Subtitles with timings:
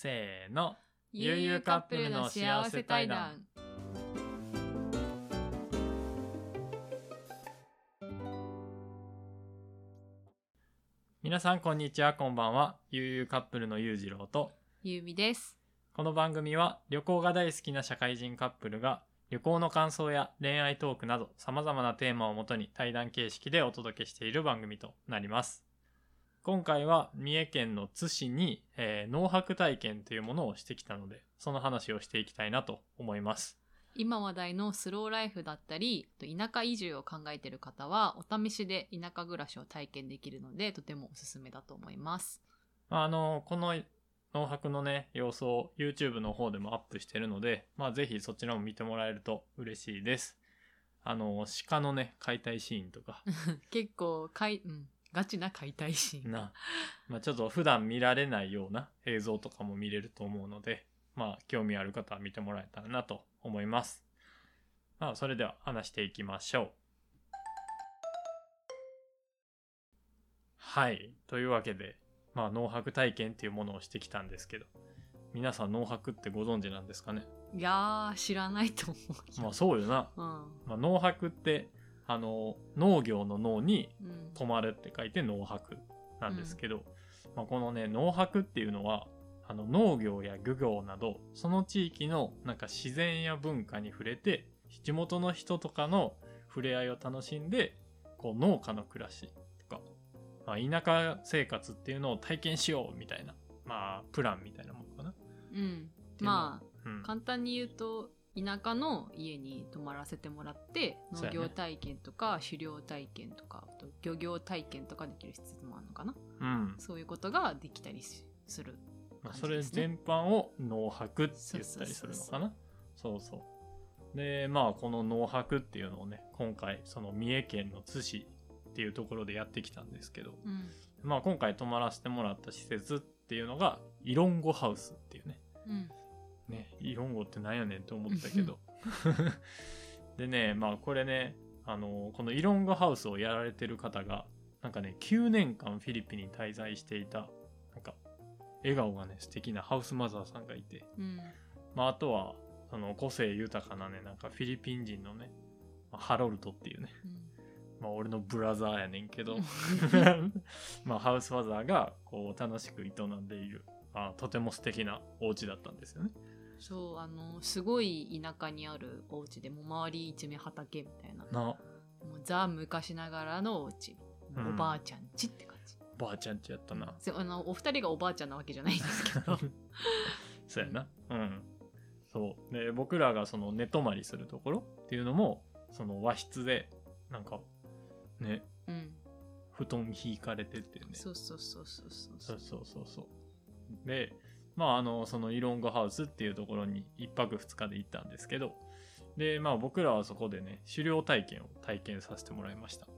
[0.00, 0.76] せーの。
[1.12, 3.42] 悠々カップルの幸せ対談。
[11.20, 12.76] 皆さんこんにちは、こんばんは。
[12.92, 14.52] 悠々カップルの裕次郎と、
[14.84, 15.56] ゆうみです。
[15.92, 25.67] この番組は旅行が大好きな社会人カップルが旅行の感想や恋愛トークなど様々なテーマをもとに対談形式でお届けしている番組となります。
[26.42, 33.58] 今回は三重県の津市に、えー農泊体験というものをしてきたので、その話をしていきたいなと思います。
[33.94, 42.40] 今話題のスローライフだったり、田舎移住を考えている方は、お試しで田舎暮らしを体験できるので、とてもおすすめだと思います。
[42.88, 43.74] まあ、あの、この
[44.34, 50.38] 農泊のね、様子を YouTube の方でもアップしてるので、まあ、ぜひそちらも見てもらえると嬉しいです。
[51.02, 53.22] あの、鹿のね、解体シーンとか、
[53.70, 56.30] 結構、かい、うん、ガチな解体シーン。
[56.30, 56.52] な、
[57.08, 60.86] まあ、ちょっと普段見られないような映像とかも見れると思うので、
[61.16, 64.04] まあ、興味ある方は見てもらえたらなと思います。
[65.00, 66.70] まあ、それでは話していきましょう。
[70.56, 71.10] はい。
[71.26, 71.96] というわけで、
[72.34, 74.66] まあ、農泊体験っていうものをしてきたんですけど、
[75.34, 77.26] 皆さん農泊ってご存知なんですかね？
[77.56, 78.94] いやー、知らないと思
[79.38, 79.42] う。
[79.42, 80.10] まあ、そうよな。
[80.16, 80.24] うん。
[80.64, 81.66] まあ、農泊って、
[82.08, 84.18] あの、農業の農にうん。
[84.34, 85.76] 泊まるって書いて農泊
[86.20, 86.84] なんですけど、
[87.34, 89.08] まあ、このね農泊っていうのは
[89.48, 94.46] あの農業や漁業などその地域のなんか自然や文化に触れて
[94.84, 96.14] 地元の人とかの
[96.48, 97.76] 触れ合いを楽しんで
[98.18, 99.28] こう農家の暮らし
[99.58, 99.82] とか、
[100.46, 103.34] まあ、田舎生活っていうのを体験しようみたいな
[103.64, 105.14] まあプランみたいなものかな。
[105.52, 105.90] うん。
[106.20, 108.10] まうんあ、簡単に言うと、
[108.44, 116.14] 田舎の家に泊まらせてもらって農業体験とか狩猟体験とかあと漁業体験とかできる施設もあるのかな？
[116.40, 116.74] うん。
[116.78, 118.78] そういうことができたりしする
[119.22, 119.88] まあ、それ感じですね。
[119.88, 122.52] 全般を農泊って言ったりするのかな？
[122.96, 123.36] そうそ
[124.14, 128.26] うでまあこの農泊っていうのをね今回その三重県の津市
[128.70, 130.70] っていうところでやってきたんですけど、うん。
[131.02, 135.90] まあ今回泊まらせてもらった施設っていうのがイロンゴハウスっていうねうん
[136.48, 136.68] ね。
[136.80, 138.58] イロンゴってなんやねんって思ったけど。
[140.16, 144.26] でねまあこれねあのこのイロンゴハウスをやられてる方が
[144.62, 147.28] なんかね9年間フィリピンに滞在していた
[147.74, 147.94] なんか
[148.62, 151.20] 笑顔がね素敵なハウスマザーさんがいて、うん。
[151.74, 152.34] まあ、あとは
[152.70, 155.30] その個性豊かなねなんかフィリピン人のね、
[155.92, 156.88] まあハロルトっていうね。
[157.80, 159.36] まあ俺のブラザーやねんけど。
[160.84, 166.10] まあハウスマザーがこう楽しく営んでいる、まあ、とても素敵なお家だったんですよね
[166.58, 171.56] そうあのすごい田舎にあるお家でもう周り一面畑みたいななも
[172.16, 173.96] うザ昔ながらのお家
[174.36, 179.38] うんおばあちゃんちって感じ、ばあちゃんちやったなそうあのお二人がおばあちゃんなわけじゃないんですけど
[180.48, 180.86] そうやな。
[181.10, 181.42] うん。
[182.10, 182.54] そう。
[182.54, 186.70] で、僕らがその寝泊まりするところっていうのも、その和室で、
[187.10, 187.40] なんか、
[188.18, 188.90] ね、うん
[189.52, 190.86] 布団引かれてってね。
[190.92, 193.86] そうそうそうそうそうそうそうそうそう。
[193.86, 194.12] で、
[194.58, 198.56] まあ、あの、そのイロンゴハウスっていうところに一泊二日で行ったんですけど、
[199.16, 202.88] で、まあ僕らはそこでね、狩猟体験を体験させてもらいました。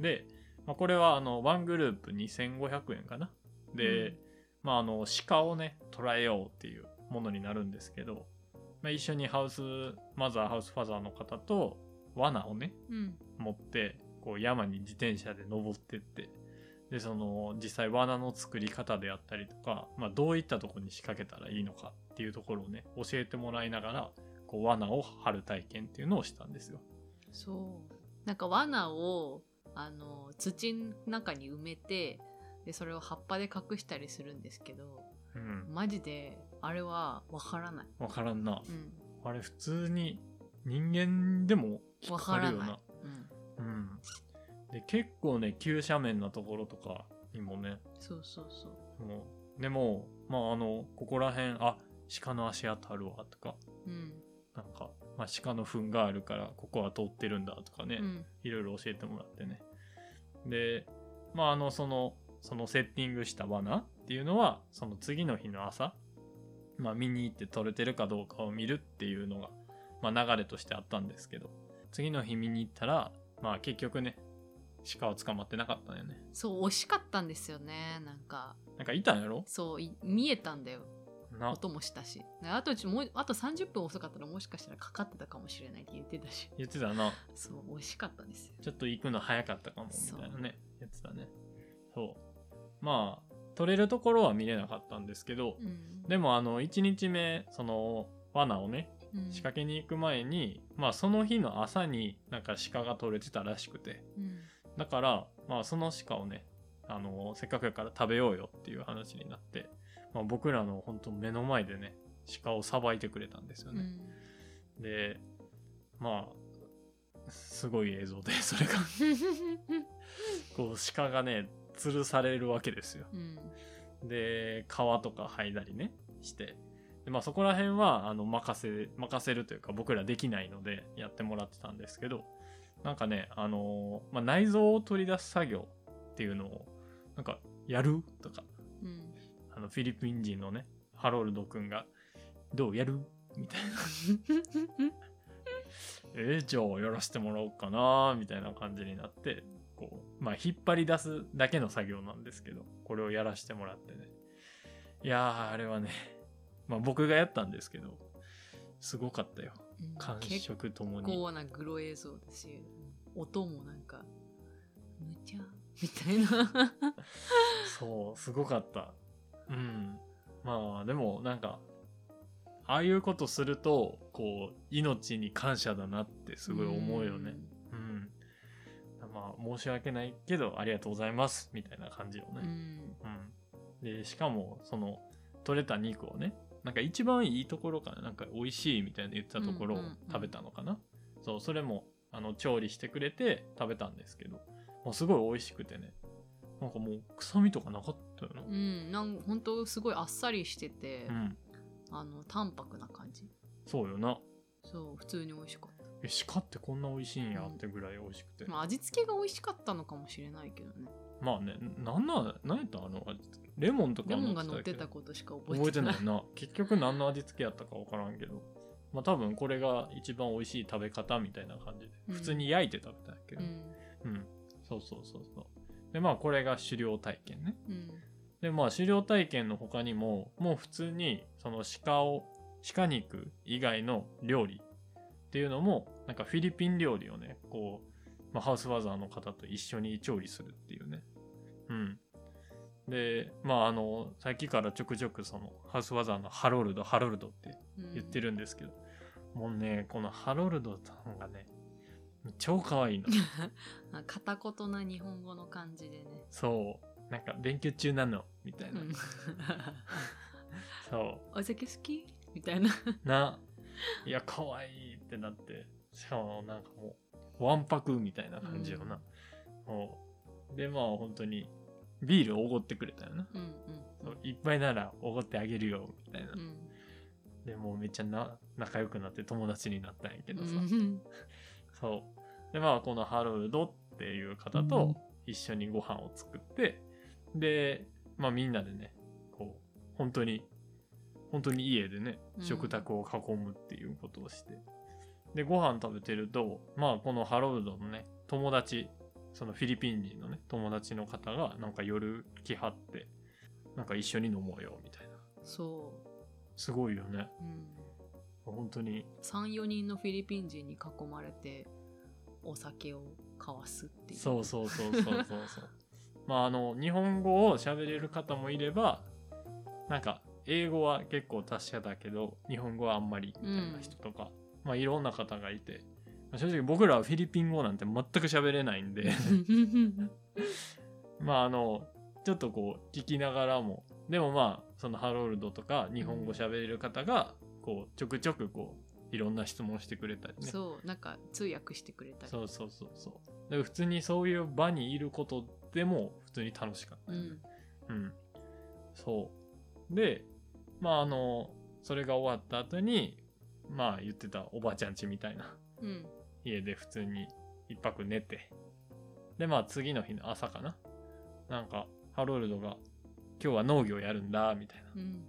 [0.00, 0.24] で、
[0.64, 3.30] まあこれはあの、ワングループ2500円かな？
[3.74, 4.18] で、うん
[4.62, 8.26] まああの、鹿をね、捕らえようっていうものになるんですけど、
[8.80, 9.60] まあ一緒にハウス
[10.16, 11.76] マザー、ハウスファザーの方と
[12.14, 16.30] 罠をね、うん持ってこう山に自転車で登ってって
[16.90, 24.10] でその実際罠の作り方であったりとか、まあ、どういったところに仕掛けたらいいのかっていうところをね教えてもらいながら
[24.46, 26.80] こう罠を張る体験っていうのをしたんですよ。
[27.32, 28.26] そう。
[28.26, 29.42] なんか罠を
[29.74, 32.18] あの土の中に埋めて
[32.64, 35.02] でそれを葉っぱで隠したりするんですけど
[35.34, 38.62] うん、マジであれはわからない、分からんな。
[38.68, 38.92] うん、
[39.24, 40.20] あれ普通に
[40.64, 42.58] 人間でも引っかかるよな。
[42.58, 42.78] わから
[43.58, 43.90] うん、うん、
[44.72, 48.68] で結構ね急斜面なところとかにもねそうそうそ
[49.00, 49.04] う。
[49.04, 49.26] も
[49.58, 51.76] うでもまああのここら辺あ
[52.22, 53.54] 鹿の足跡あるわとか
[53.86, 54.12] うん。
[54.56, 58.24] なんか、まあ、鹿の糞があるからここは通ってるんだとかね、うん。
[58.42, 59.60] いろいろ教えてもらってね。
[60.46, 60.86] で
[61.34, 65.92] まああのそのそのセッティングした罠っていうのはその次の日の朝、
[66.78, 69.50] まあ、見に行って撮れてるかどうかを見るっていうのが、
[70.02, 71.50] まあ、流れとしてあったんですけど
[71.92, 73.10] 次の日見に行ったら
[73.42, 74.16] まあ結局ね
[74.98, 76.20] 鹿は捕まってなかったんだよね。
[76.32, 78.54] そう惜しかったんですよねなんか。
[78.76, 79.42] なんかいたんやろ？
[79.46, 80.80] そうい見えたんだよ。
[81.38, 81.52] な。
[81.52, 82.22] 音もしたし。
[82.42, 86.50] であともうあと30分遅かったらもしかしたらかかってたかもしれないって言ってたし。
[86.56, 87.12] 言ってたな。
[87.34, 88.54] そう惜しかったんですよ。
[88.62, 90.58] ちょっと行くの早かったかもみたいなね。
[90.80, 91.28] 言ってたね。
[91.94, 92.54] そう。
[92.80, 96.02] まあ取れるところは見れなかったんですけど、うん。
[96.08, 99.32] でもあの1日目その罠をねうん。
[99.32, 104.02] 仕掛けに行く前に、まあその日の朝になんか鹿が取れてたらしくて。
[104.16, 104.27] うん
[104.78, 106.44] だからまあその鹿をね
[106.86, 109.68] あのせっかくやから食べようよっていう話になって、
[110.14, 111.94] まあ、僕らの本当目の前でね
[112.42, 113.82] 鹿をさばいてくれたんですよね、
[114.78, 114.82] うん。
[114.82, 115.20] で
[115.98, 118.72] まあすごい映像で それが。
[120.56, 123.06] こう鹿がね吊るされるわけですよ。
[123.12, 123.16] う
[124.06, 124.08] ん。
[124.08, 125.92] で皮とか剥いだりね
[126.22, 126.56] して。
[127.04, 132.24] で、まあ、そこら辺はあの任せ任せるというか僕らできないのでやってもらってたんですけど
[132.84, 135.68] なんかね、あのーまあ、内臓を取り出す作業
[136.12, 136.66] っていうのを
[137.16, 138.42] なんかやるとか
[138.82, 139.12] うん。
[139.56, 141.84] あのフィリピン人のねハロルド君が
[142.54, 143.00] どうやる？
[143.36, 144.92] みたいな。
[146.14, 149.44] えー、じゃあやらせてもらおうかなみたいな感じになって
[149.76, 154.08] こうまあ引っ張り出すだけの作業なんですけどこれをやらせてもらってね。
[155.02, 155.90] いやーあれはね
[156.66, 157.98] まあ僕がやったんですけど
[158.80, 159.52] すごかったよ。
[159.56, 159.67] うん
[159.98, 161.06] 感結触ともに。
[161.06, 162.64] 構なグロ映像だし
[163.14, 163.98] 音もなんか
[165.00, 165.38] むちゃ
[165.80, 166.72] みたいな。
[167.78, 168.92] そうすごかった。
[169.48, 169.98] うん。
[170.44, 171.58] まあでもなんか
[172.66, 177.34] ああいうことするとこう命に感謝だなってすごい思うよね。
[177.72, 178.10] うん。
[179.12, 182.40] まあ申し訳ないけどありがとうございますみたいな感じよね。
[182.42, 182.48] うん。
[182.48, 185.00] うん、でしかもその
[185.44, 186.34] 取れた肉をね
[186.68, 188.02] なんか一番いいところかな。
[188.02, 189.96] なんか美味しいみたいな言ってたところをうんうんうん。
[190.12, 190.78] 食べたのかな、
[191.22, 194.36] そうそれもあの調理してくれて食べたんですけど
[194.84, 195.94] もうすごい美味しくてね。
[196.60, 198.42] なんかもう臭みとかなかったよな。
[198.42, 201.38] うんなん本当すごいあっさりしてて、うん。
[201.90, 203.30] あの淡白な感じ。
[203.64, 204.18] そうよな。
[204.62, 205.84] そう普通に美味しかった。
[206.02, 212.78] え鹿ってこんな美味しいんやってぐらい美味しくて、まあ味付けが美味しかったのかもしれないけどねまあねなんなんなんやった？
[212.78, 216.22] あの味付けレモンとかレモンが乗ってたことしか覚え覚えててなないいな。
[216.34, 218.42] 結局何の味付けやったか分からんけど。
[218.92, 221.92] まあ多分これが一番美味しい食べ方みたいな感じで。
[222.08, 222.14] うん。
[222.14, 223.42] 普通に焼いて食べたんやけど。
[223.42, 224.10] うん。
[224.10, 224.26] うん、
[224.68, 225.92] そうそうそうそう。
[225.92, 227.56] でまあこれが狩猟体験ね。
[227.68, 227.90] うん。
[228.40, 232.28] でまあ狩猟体験の他にももう普通にその鹿を
[232.74, 237.87] 鹿肉以外の料理っていうのもなんかフィリピン料理をねこう、
[238.32, 241.02] まあ、ハウスファザーの方と一緒に調理するっていうね。
[241.68, 241.98] うん。
[242.88, 248.70] でまああのさっきからちょくちょくそのハウスファザーのハロルドハロルドってうん言ってるんですけど、
[249.34, 251.46] もうねこのハロルドさんがね
[252.38, 253.06] 超可愛いの。
[253.92, 257.12] あ片言な日本語の感じでね、そう。
[257.12, 258.92] なんか勉強中なのみたいな、うん、
[260.90, 262.06] そお酒好き？
[262.34, 262.70] みたいな。
[262.70, 263.38] うな。
[264.04, 265.66] いや可愛いってなって。
[265.92, 266.96] しかもなんかもう
[267.38, 269.00] わんぱくみたいな感じよな、
[269.66, 269.98] も
[270.52, 271.48] うでまあ本当に
[272.02, 273.28] ビールおごってくれたよな。
[273.34, 273.54] うん
[274.02, 276.54] そういっぱいならおごってあげるよみたいな、うん。
[277.44, 281.00] でもうめっちゃな仲良くなって友達になったんやけどさ、うん
[281.80, 282.04] そ
[282.50, 282.52] う。
[282.52, 284.94] で、まあ、このハロルドっていう方と
[285.26, 286.82] 一緒にご飯を作って、
[287.34, 287.86] で、
[288.16, 288.92] まあみんなでね、
[289.32, 290.42] こう、本当に、
[291.30, 292.42] 本当に家でね、うん。
[292.42, 294.58] 食卓を囲むっていうことをして、
[295.34, 298.88] で、ご飯食べてると、まあこのハロルドのね、友達、
[299.32, 303.06] そのフィリピン人のね、友達の方がなんか夜来はって、
[303.76, 305.12] なんか一緒に飲もうよ、みたいな。
[305.44, 305.92] そ
[306.56, 307.28] すごいよね。
[308.46, 309.06] う、うん、本当に。
[309.22, 311.66] 34人のフィリピン人に囲まれて
[312.42, 313.02] お酒を
[313.38, 315.68] 交わすっていうそうそうそうそうそうそう。
[316.26, 319.02] まああの日本語を喋れる方もいれば
[319.88, 324.30] なんか英語は結構達者だけど日本語はあんまりみたいな人とか、
[324.68, 325.80] まあいろんな方がいて、
[326.30, 329.12] まあ正直僕らはフィリピン語なんて全く喋れないんで
[331.20, 331.86] まああの
[332.24, 338.76] ちょっとこう聞きながらもでもまあそのハロルドとか日本語喋れる方がこうちょくちょくこ
[339.12, 343.50] ういろんな質問してくれたりねそうなんか通訳してくれたりそうそうそうそう。
[343.50, 347.24] で普通にそういう場にいることでも普通に楽しかったよね。
[347.24, 347.48] うん
[347.88, 348.12] うん。
[348.94, 349.30] そ
[349.90, 349.94] う。
[349.94, 350.24] で、
[350.80, 351.50] まああの、
[351.82, 353.16] それが終わった後に、
[353.68, 355.54] まあ言ってたおばあちゃん家みたいな。
[355.82, 356.06] うん。
[356.44, 357.26] 家で普通に
[357.68, 358.50] 一泊寝て。
[359.38, 360.76] で、まあ次の日の朝かな。
[361.48, 362.76] なんか、ハロルドが
[363.42, 365.02] 今日は農業やるんだ、みたいな。
[365.02, 365.24] うん。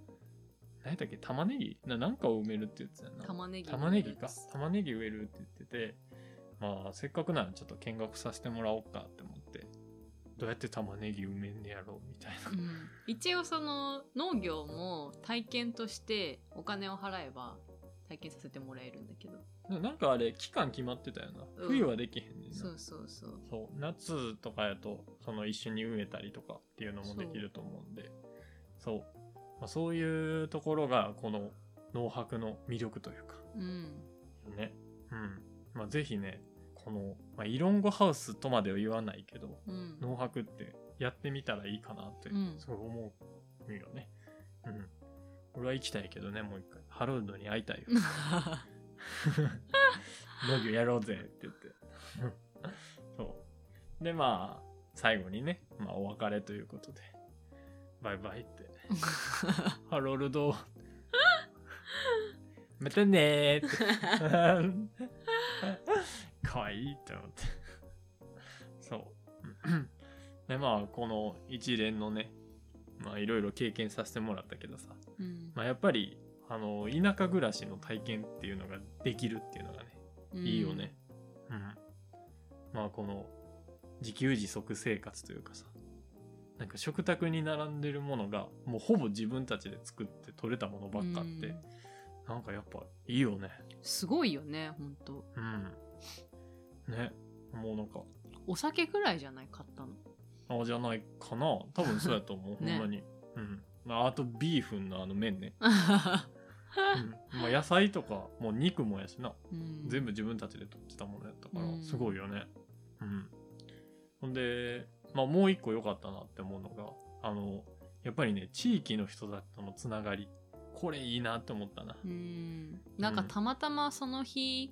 [0.84, 1.18] 何やったっけ？
[1.18, 1.78] 玉ねぎ？
[1.86, 3.26] ななんかを埋めるって言ってたよな。
[3.26, 3.70] 玉ねぎ。
[3.70, 4.30] 玉ねぎか。
[4.52, 5.96] 玉ねぎ植えるって言ってて。
[6.60, 9.68] まあせっかくならちょっと見学させてもらおうかって思って。
[10.38, 12.52] どうやって玉ねぎ埋めんねやろうみたいな。
[12.52, 12.58] うん。
[13.08, 17.58] 一応その農業も体験としてお金を払えば
[18.10, 19.80] 体験させてもらえるんだけど。
[19.80, 21.68] なんかあれ期間決まってたよな、うん。
[21.68, 22.58] 冬はできへんねんな。
[22.58, 23.40] そうそうそう。
[23.48, 23.80] そう。
[23.80, 28.12] 夏とかやとその一緒に植えたりとかっていうのもできると思うんで。
[28.80, 29.04] そう。
[29.60, 31.52] まあ、そういうところがこの
[31.94, 33.36] 農泊の魅力というか。
[33.56, 34.56] うん。
[34.58, 34.74] ね。
[35.12, 35.42] うん。
[35.76, 36.42] まあぜひね
[36.74, 40.00] この、まあ、イロンゴハウスとまでは言わないけどうん。
[40.02, 42.56] 農泊ってやってみたらいいかなってうん。
[42.58, 43.14] すごい思
[43.68, 44.10] うよね。
[44.66, 44.99] うん
[45.54, 47.86] 俺は行きたいけどねもう一回ハロルドに会いたいよ
[50.48, 51.68] 農業やろうぜって言って。
[53.18, 53.36] そ
[54.00, 54.04] う。
[54.04, 54.64] で、まあ、
[54.94, 57.02] 最後にね、まあ、お別れということで、
[58.02, 58.70] バイバイって。
[59.90, 60.56] ハロルド。
[62.80, 63.78] またねーって。
[66.48, 67.44] かわいいって思って。
[68.80, 69.04] そう。
[70.48, 72.32] で、まあ、この一連のね、
[73.00, 79.98] まあ、いろいろ経験させてもらったけどさ、うんまあ、やっぱり、あの、田舎暮らしの体験っていうのができるっていうのがね、
[80.34, 80.96] いいよね。
[81.50, 81.60] うん。
[82.74, 83.26] まあこの
[84.02, 85.66] 自給自足生活というかさ、
[86.58, 91.56] なんか食卓に並んでるものがもうほぼ自分たちで作って取れたものばっかって、うん
[92.30, 93.50] なんかやっぱいいよね。
[93.82, 95.64] すごいよねほんとうん。
[96.88, 97.12] ね。
[97.52, 98.04] もうなんか、
[98.46, 100.62] お酒ぐらいじゃない買ったの？
[100.62, 101.60] あじゃないかな。
[101.74, 102.58] 多分そうやと思う。
[102.64, 103.04] ねほんまに。
[103.36, 103.64] うん。
[103.86, 105.54] まああとビーフンのあの麺ね。
[105.62, 107.40] うん。
[107.42, 109.34] まあ野菜とかもう肉もやしな。
[109.52, 112.48] うん全部自分たちで取ってたものやったから、うんすごいよね。
[113.02, 113.30] うん。
[114.22, 116.94] ほんで、まあもう一個良かったなって思うのが、
[117.24, 117.64] あの、
[118.04, 120.30] やっぱりね、地域の人たちとのつながり。
[120.76, 121.96] これいいなって思ったな。
[122.06, 124.72] うんなんかたまたまその日、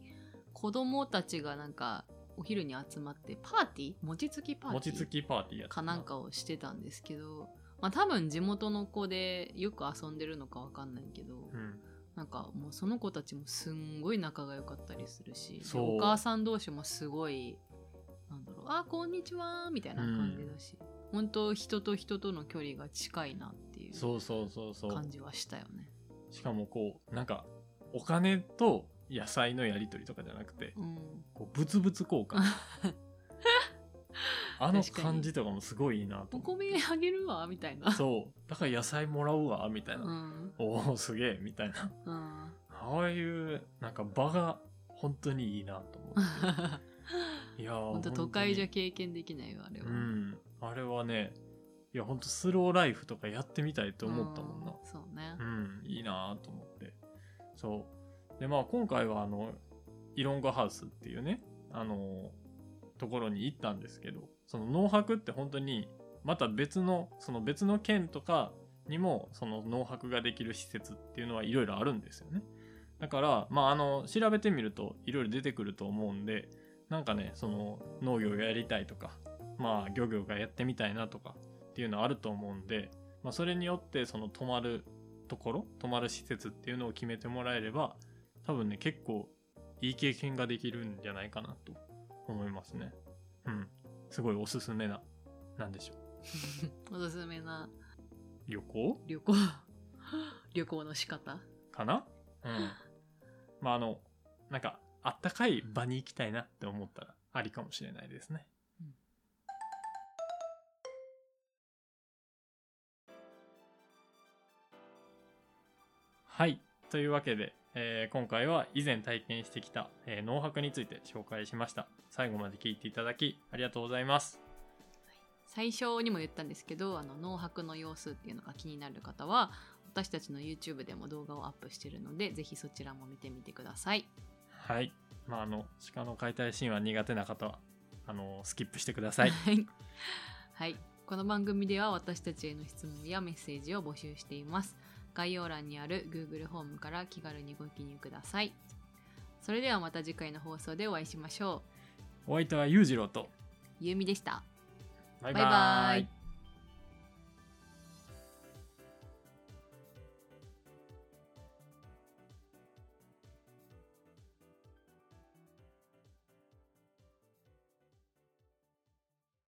[0.54, 2.06] 子供たちがなんか
[2.38, 3.96] お昼に集まってパーティー？
[4.04, 4.94] 餅つきパーティー？
[4.94, 7.50] 餅つきパーティーやったかなんかをしてたんですけど、
[7.82, 11.80] まあ多分地元の子でよく遊んでるのかわかんないけど、うん。
[12.16, 17.60] なんかもうその子たちもすんごい仲が良かったりするしお母さん同士もすごい
[18.28, 20.76] なんだろうあこんにちはみたいな感じだし、
[21.12, 24.92] 本当人と人との距離が近いなっていうそうそうそうそう。
[24.92, 25.90] 感じはしたよね。
[26.32, 27.46] しかもこう、なんか、
[27.94, 30.98] お金と野菜のやり取りとかじゃなくて、うん、
[31.34, 32.42] こう、物々交換。
[34.60, 36.40] あの感じとかもすごいいいなとお。
[36.40, 37.92] 米あげるわみたいな。
[37.92, 38.50] そう。
[38.50, 40.04] だから野菜もらうわ、みたいな。
[40.06, 41.92] うんおおすげえ、みたいな。
[42.06, 46.82] うんああいう、なんか場が本当にいいなと思って。
[47.62, 49.88] いやー本当都会じゃ本経験できないよあれは。
[49.88, 50.38] うん。
[50.62, 51.34] あれはね、
[51.94, 54.72] いや、本当スローライフとかやってみたいと思ったもんな。
[54.72, 55.44] うんそうねう。
[55.44, 56.94] ん、いいなと思って。
[57.56, 57.86] そ
[58.38, 58.40] う。
[58.40, 59.54] で、まあ今回はあの、
[60.16, 62.32] イロンゴハウスっていうね、あの、
[62.98, 65.88] ところに行ったんですけど、その農泊って本当に、
[66.24, 68.52] また別の、その別の県とか
[68.88, 72.44] にも、その農泊ができる施設っていうのはいろいろあるんですよね。
[73.00, 76.50] だから、まああの、調べてみるといろいろ出てくると思うんで、
[76.90, 79.12] なんかね、その農業やりたいとか、
[79.58, 81.36] まあ漁業がやってみたいなとか
[81.70, 82.92] っていうのはあると思うんで、
[83.24, 84.86] まあそれによってその泊まる
[85.28, 87.96] ところ泊まる施設っていうのを決めてもらえれば
[88.46, 89.28] 多分ね結構
[89.82, 91.74] いい経験ができるんじゃないかなと
[92.32, 92.94] 思いますね。
[93.46, 93.68] うん。
[94.10, 95.02] すごいおすすめな
[95.58, 95.94] なんでしょ
[96.92, 96.96] う。
[96.96, 97.70] おすすめな。
[98.48, 99.02] 旅行？
[99.08, 99.34] 旅行。
[100.54, 101.40] 旅行の仕方。
[101.72, 102.06] かな？
[102.44, 102.72] うん。
[103.62, 104.00] まああの
[104.50, 108.48] なんかあったかい場に行きたいなって思ったらありかもしれないですね。
[108.82, 108.96] うん。
[116.24, 116.62] はい。
[116.90, 121.88] というわけで、えー今回は以前体験してきた、えー農泊について紹介しました。
[122.10, 124.40] 最後まで聞いていただきありがとうございます。
[125.46, 129.52] 最初にも言ったんですけどあの農泊の様子っていうのが気になる方は
[129.94, 134.08] 私たちの YouTube でも動画をアップしてるのでぜひそちらも見てみてください。
[134.50, 134.92] はい。
[135.28, 137.60] まあ、あの、鹿の解体シーンは苦手な方は、
[138.08, 139.32] あの、スキップしてください。
[140.54, 140.76] はい。
[141.08, 144.76] この番組では私たちへの質問やメッセージを募集しています
[145.18, 148.54] 概要欄にある Google ホームから気軽にご記入ください。
[149.42, 151.64] それではまた次回の放送でお会いしましょ
[152.28, 153.26] お相手は裕次郎と、う
[153.80, 154.44] ゆうみでした。
[155.22, 155.34] バイ。
[155.34, 156.17] バイバイ